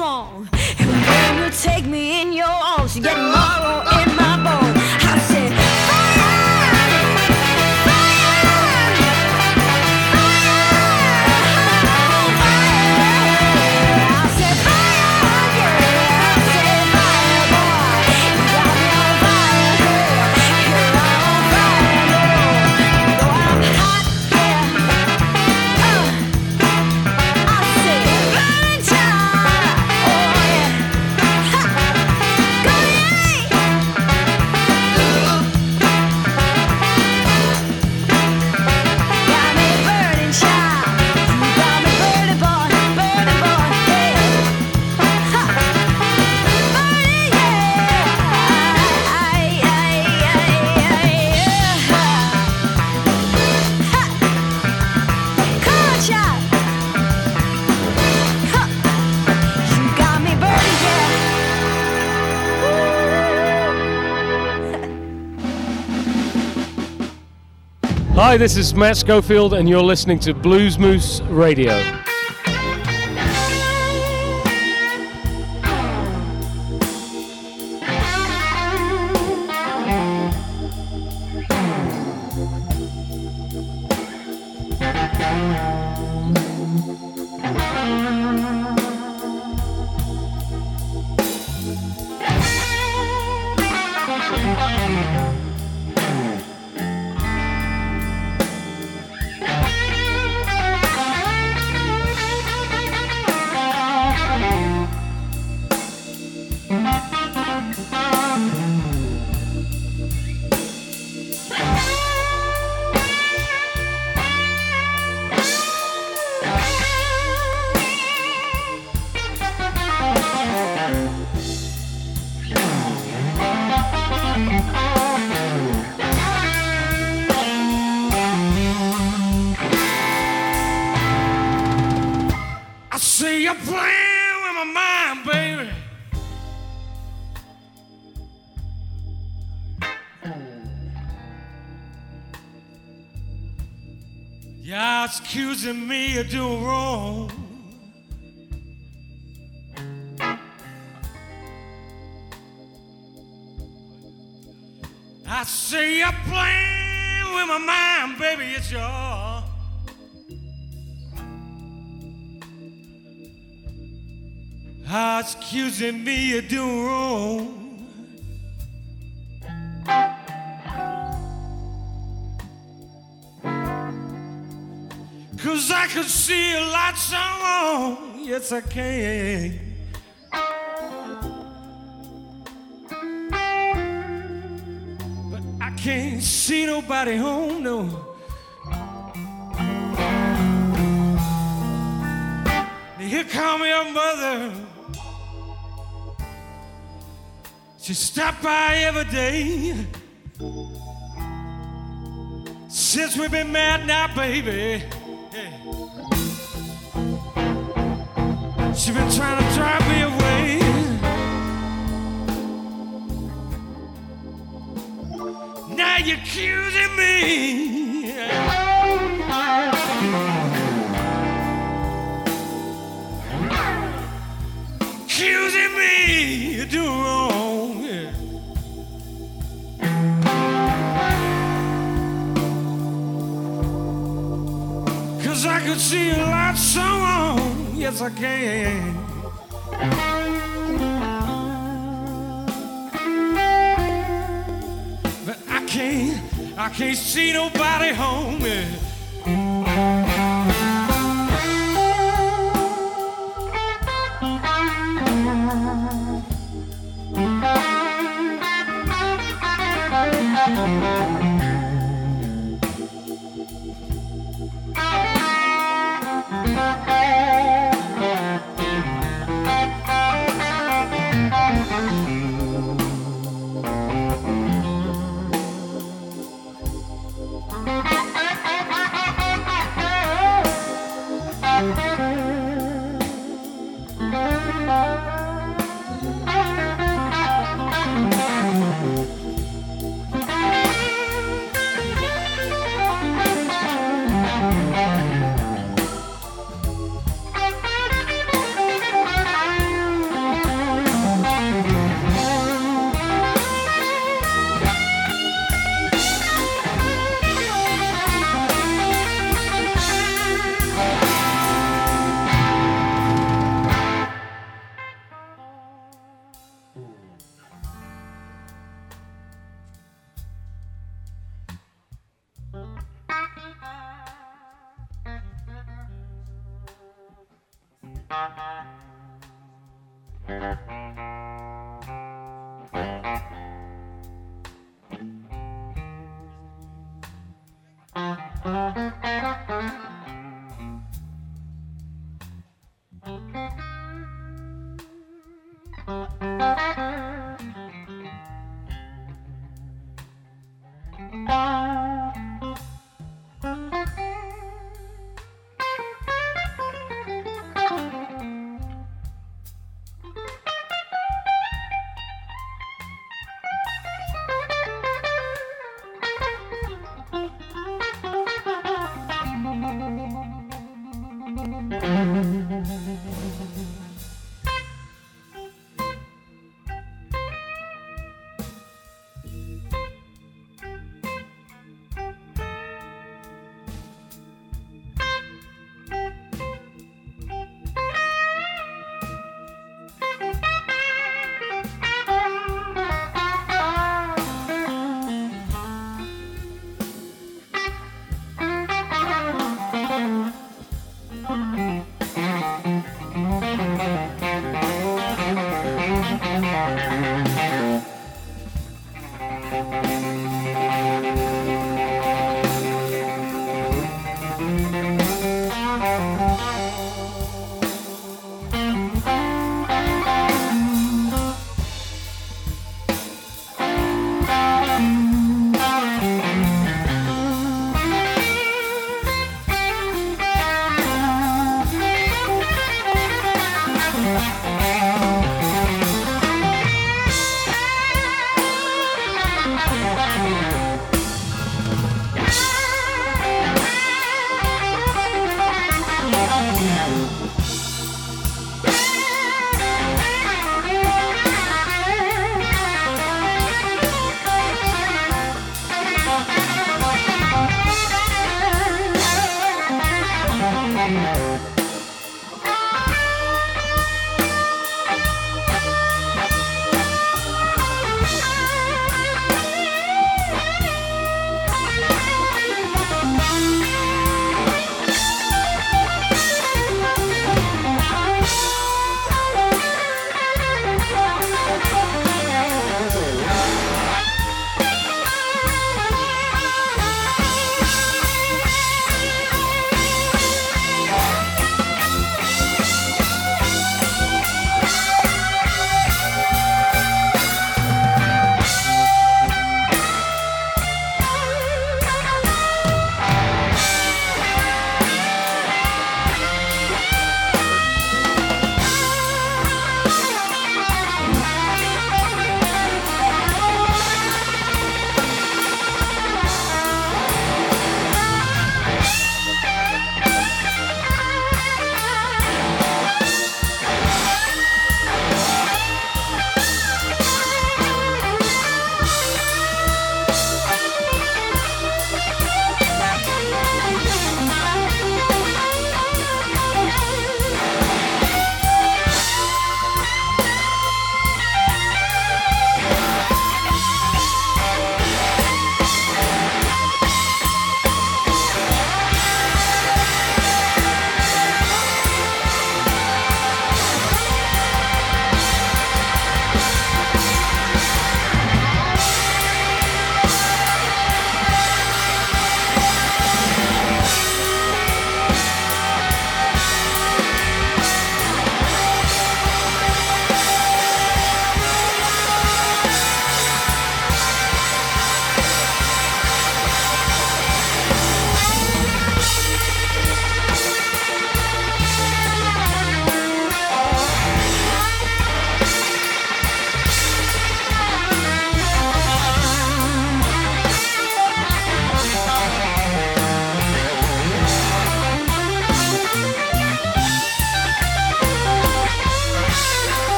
[0.00, 0.48] Strong.
[0.78, 3.89] And when you take me in your arms, you get marrow
[68.30, 72.00] Hi, this is Matt Schofield, and you're listening to Blues Moose Radio.
[145.40, 147.30] Accusing me of doing wrong.
[155.26, 158.52] I see you playing with my mind, baby.
[158.54, 159.40] It's your.
[164.92, 167.59] accusing me of doing wrong.
[176.00, 178.20] Can see a lot so wrong.
[178.22, 179.60] Yes, I can.
[185.30, 187.82] But I can't see nobody home, no.
[192.98, 194.52] Here come your mother.
[197.78, 199.86] She stop by every day.
[202.70, 204.82] Since we've been mad now, baby.
[205.32, 205.79] Yeah.
[208.74, 210.58] She been trying to drive me away.
[215.76, 218.14] Now you're accusing me.
[225.04, 227.84] accusing me of doing wrong.
[235.22, 237.39] Cause I could see a lot so wrong.
[237.90, 238.94] Yes, I can.
[245.26, 246.22] But I can't,
[246.56, 248.46] I can't see nobody home.
[328.10, 328.66] Yeah.
[330.28, 331.09] I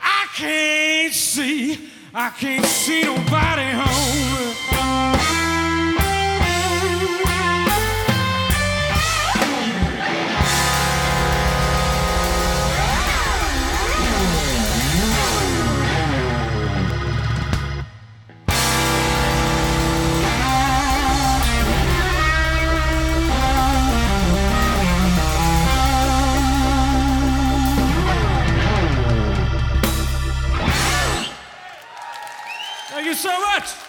[0.00, 5.17] I can't see, I can't see nobody home.
[33.18, 33.87] You so much.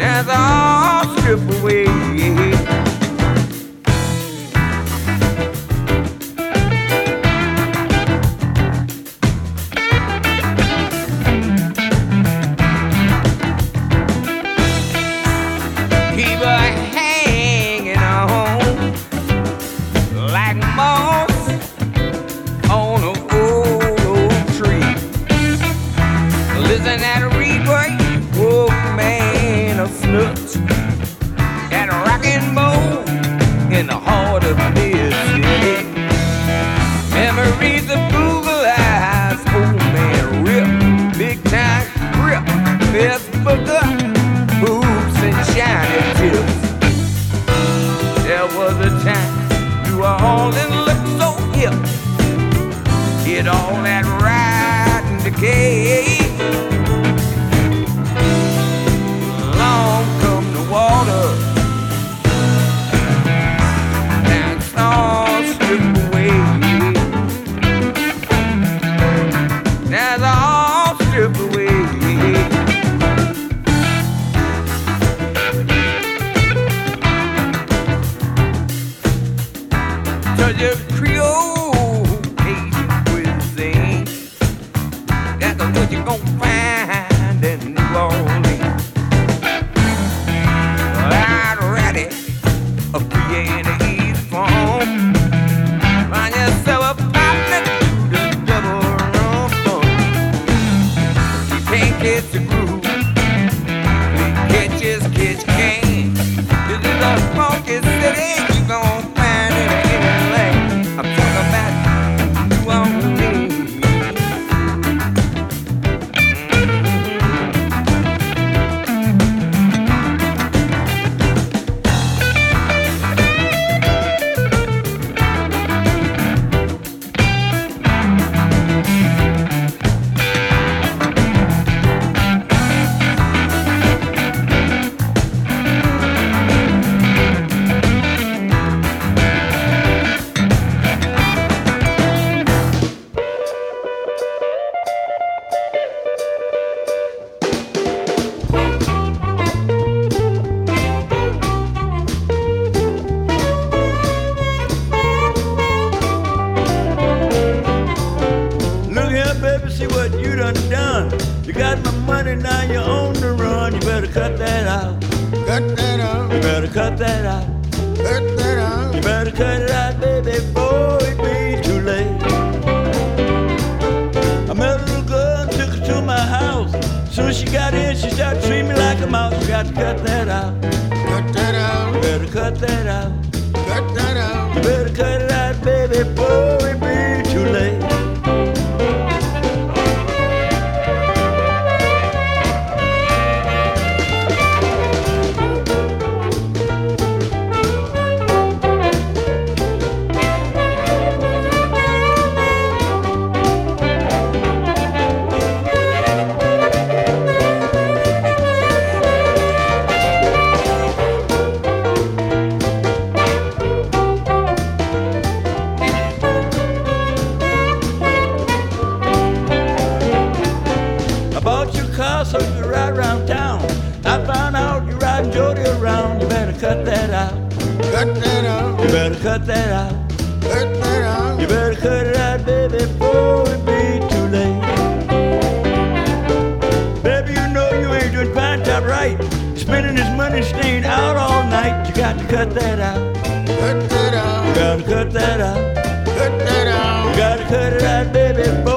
[0.00, 2.27] As I strip away.
[229.28, 229.92] cut that out.
[230.40, 231.38] Cut that out.
[231.38, 234.62] You better cut it out, baby, before it be too late.
[237.02, 239.18] Baby, you know you ain't doing fine top right.
[239.54, 241.88] Spending this money staying out all night.
[241.88, 243.14] You got to cut that out.
[243.60, 244.46] Cut that out.
[244.48, 245.76] You gotta cut that out.
[246.06, 247.10] Cut that out.
[247.10, 248.67] You gotta cut it out, baby.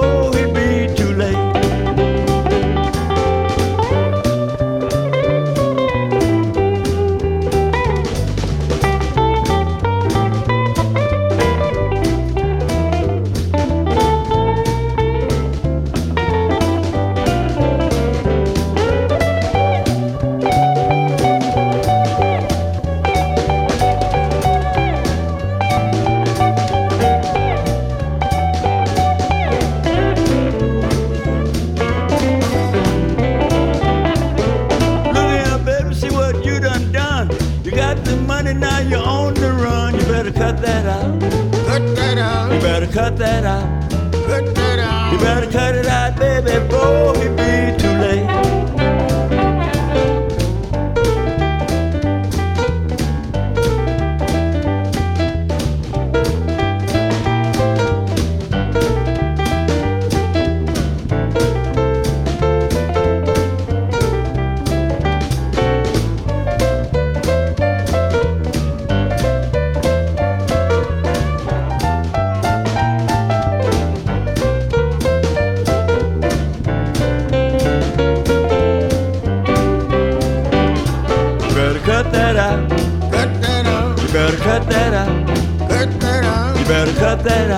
[43.41, 43.80] That.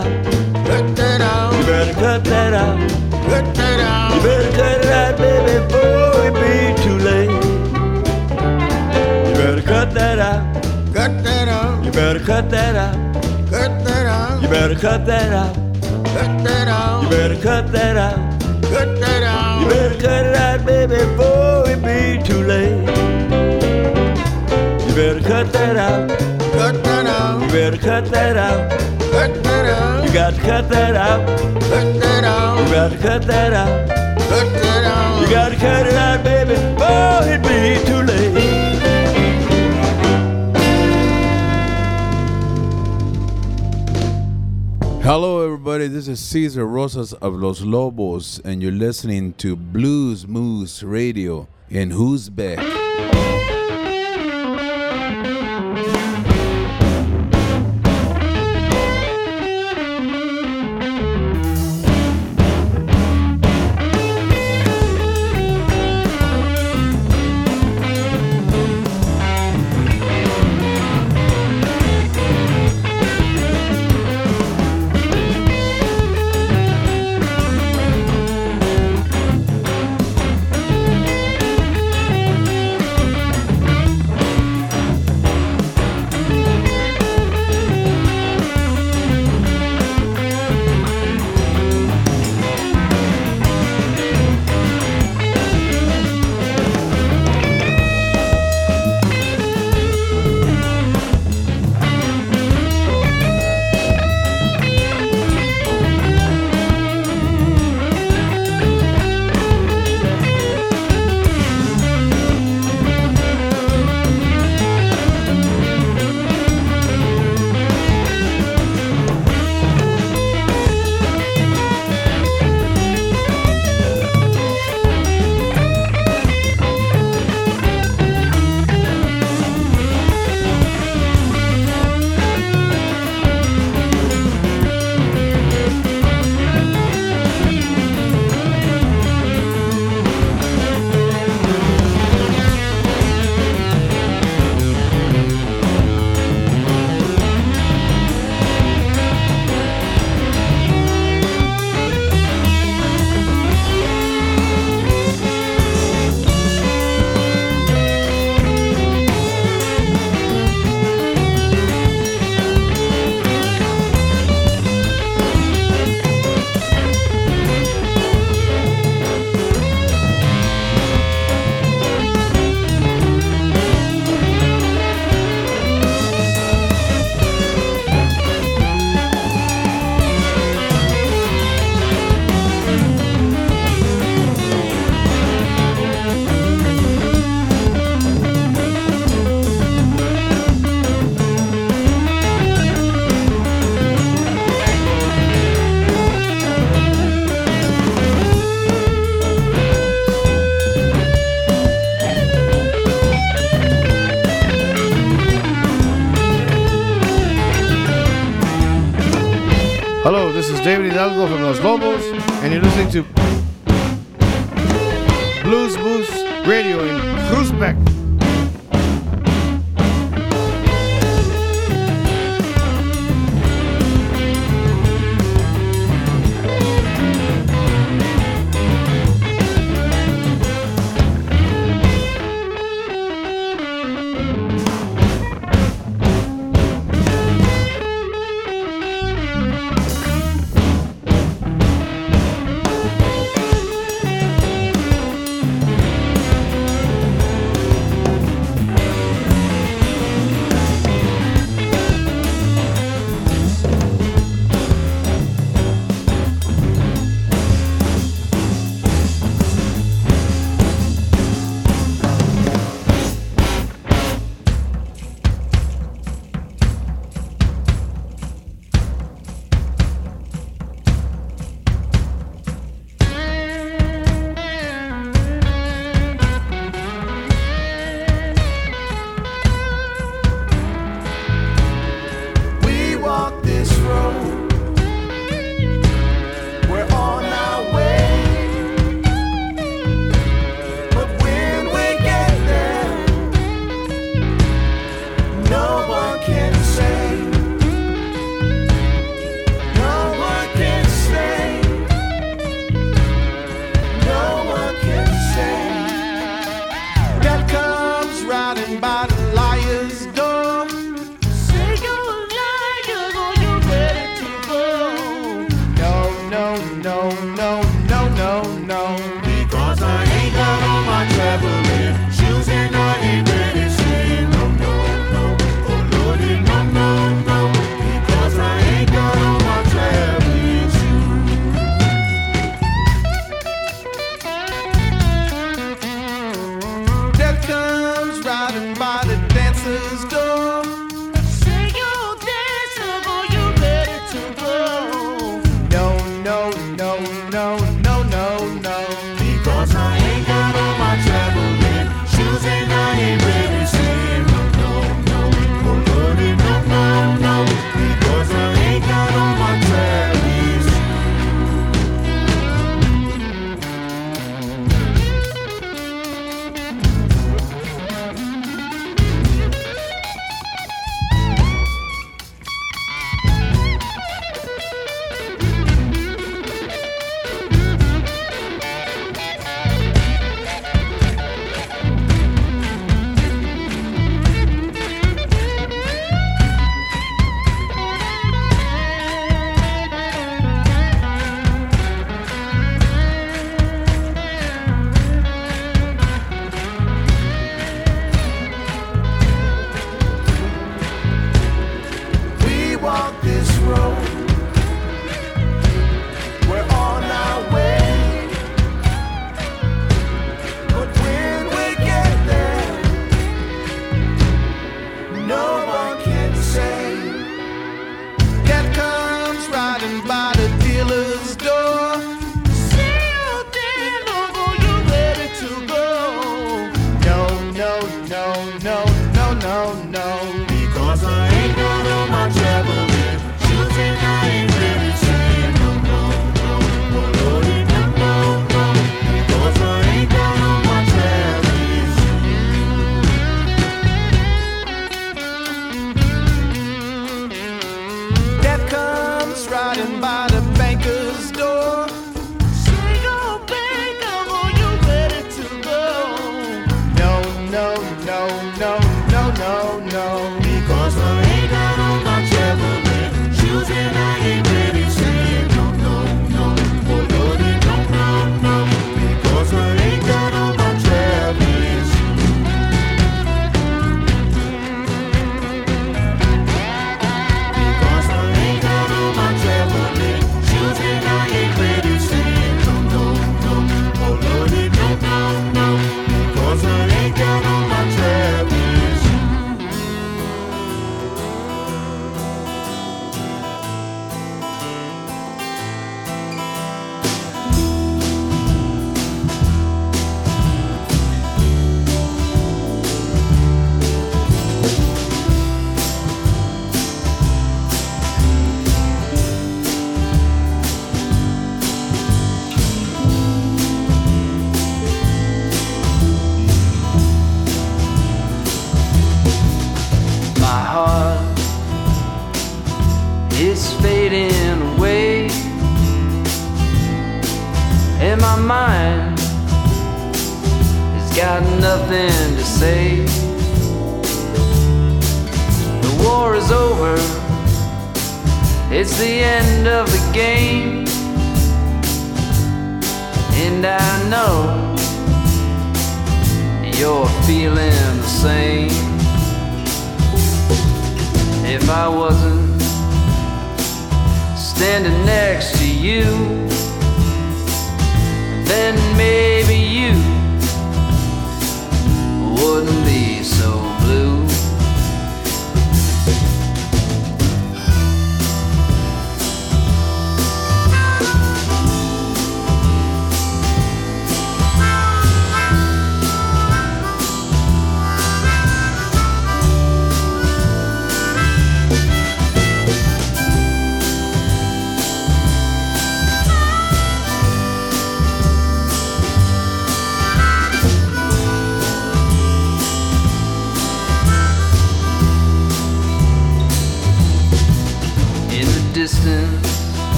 [0.00, 0.24] Out.
[0.66, 1.52] Cut that out.
[1.58, 2.78] You better cut that out.
[3.28, 7.30] Cut that You better cut it out, baby, before it be too late.
[9.28, 10.42] You better cut that out.
[10.94, 11.84] Cut that out.
[11.84, 12.96] You better cut that out.
[13.50, 14.42] Cut that out.
[14.42, 15.54] You better cut that out.
[16.14, 17.02] Cut that out.
[17.02, 18.40] You better cut that out.
[18.62, 19.62] Cut that out.
[19.62, 22.80] You better cut it out, baby, before it be too late.
[24.86, 26.08] You better cut that out.
[26.52, 27.42] Cut that out.
[27.42, 28.70] You better cut that out.
[29.12, 29.79] Cut that out.
[30.10, 31.24] You got to cut that out.
[31.60, 32.58] Cut that out.
[32.66, 33.88] You got to cut that out.
[34.18, 35.20] Cut that out.
[35.20, 38.20] You got to cut it out, baby, before it'd be too late.
[45.04, 45.86] Hello, everybody.
[45.86, 51.90] This is Cesar Rosas of Los Lobos, and you're listening to Blues Moose Radio in
[51.90, 52.58] Uzbek.
[52.58, 52.79] Hello,
[210.60, 212.04] is David Hidalgo from Los Lobos,
[212.42, 213.02] and you're listening to
[215.42, 216.98] Blues Moose Radio in
[217.34, 217.79] Uzbek.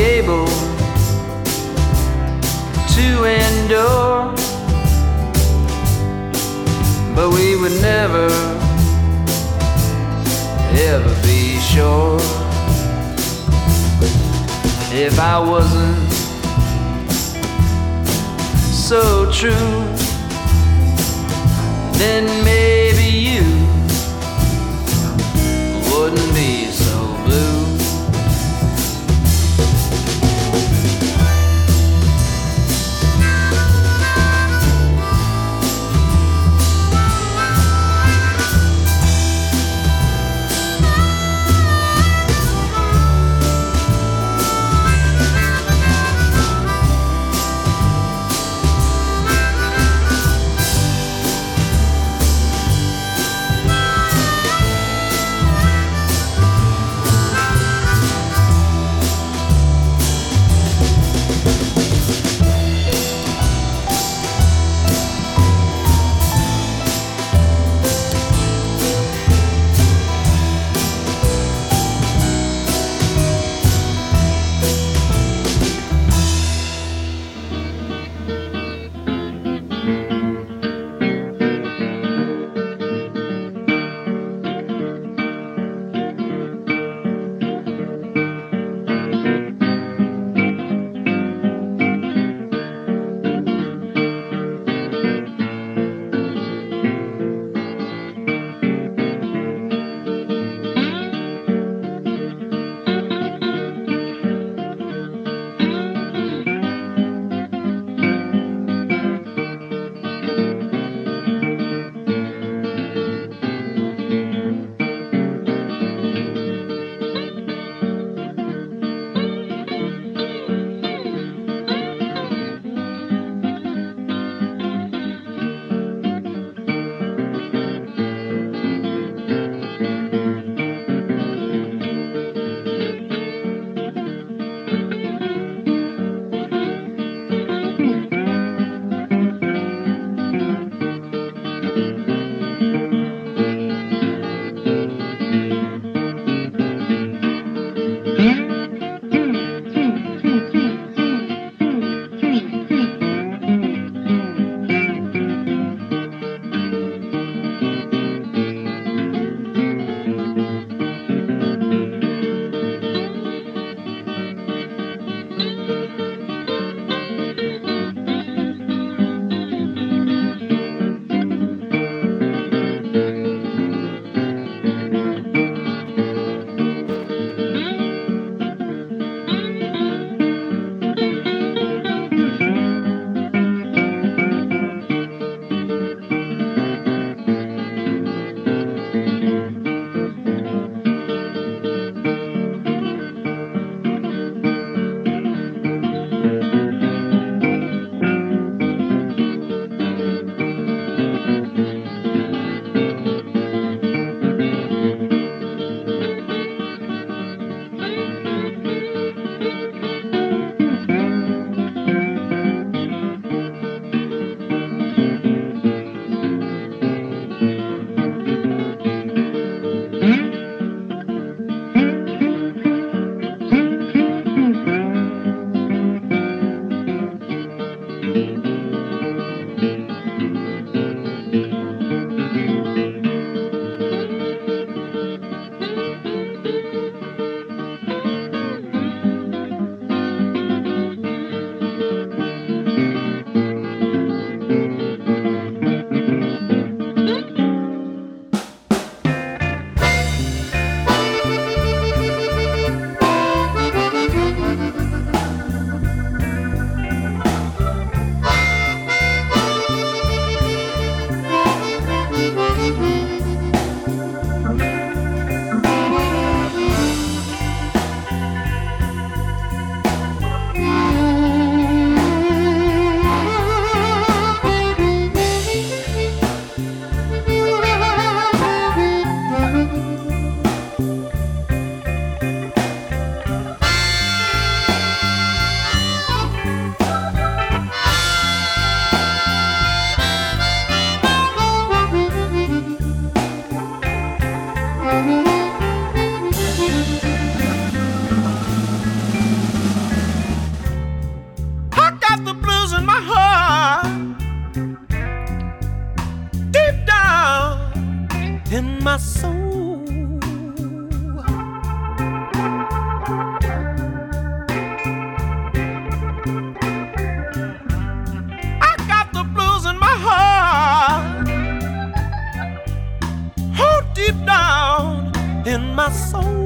[0.00, 0.46] able
[2.96, 4.34] to endure.
[7.14, 8.28] But we would never,
[10.92, 12.18] ever be sure.
[14.92, 16.12] If I wasn't
[18.90, 19.84] so true,
[21.98, 23.44] then maybe you
[25.92, 26.59] wouldn't be.
[325.90, 326.39] Soul.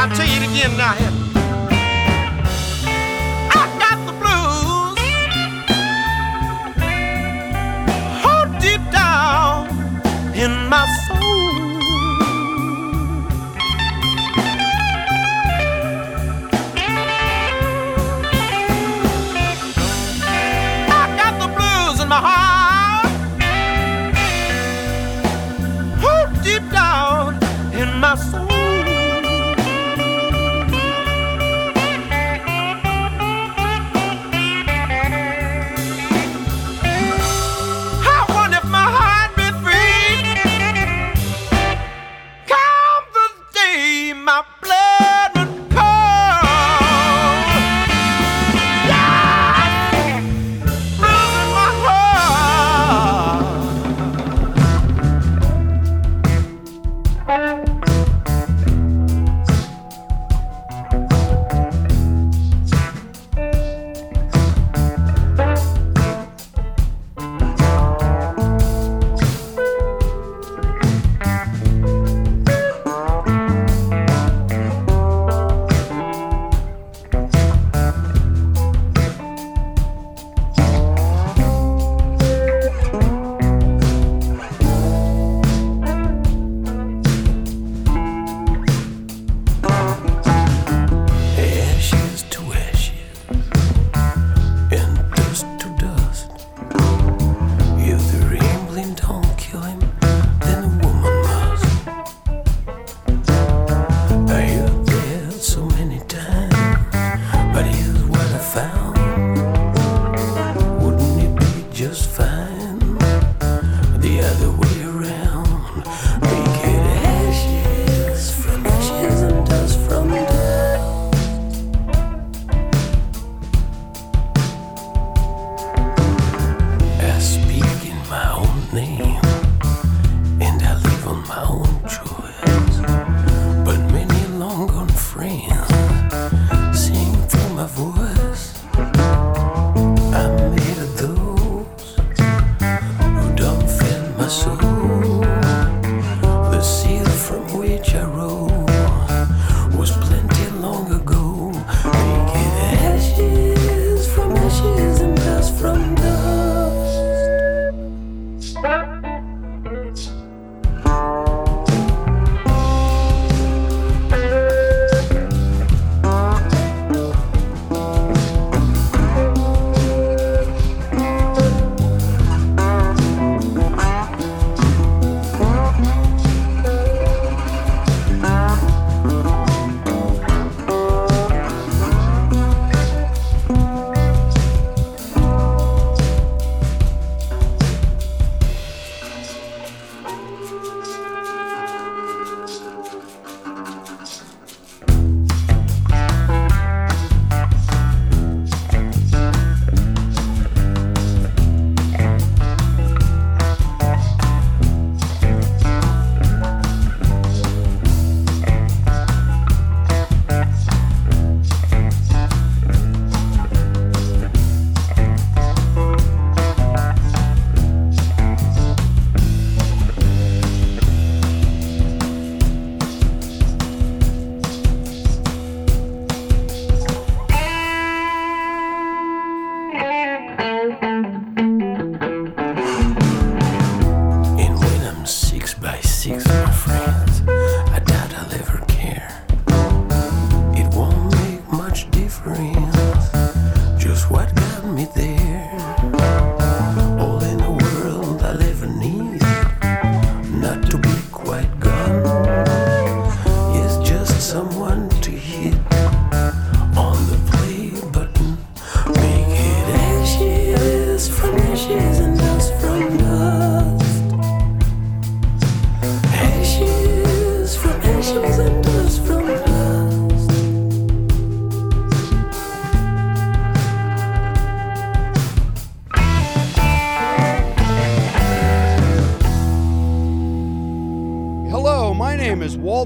[0.00, 1.17] I'll tell you again now.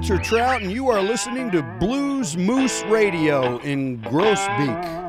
[0.02, 5.01] Walter Trout, and you are listening to Blues Moose Radio in Groesbeek.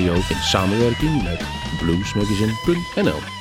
[0.00, 1.44] In samenwerking met
[1.78, 3.39] bluesmagazine.nl.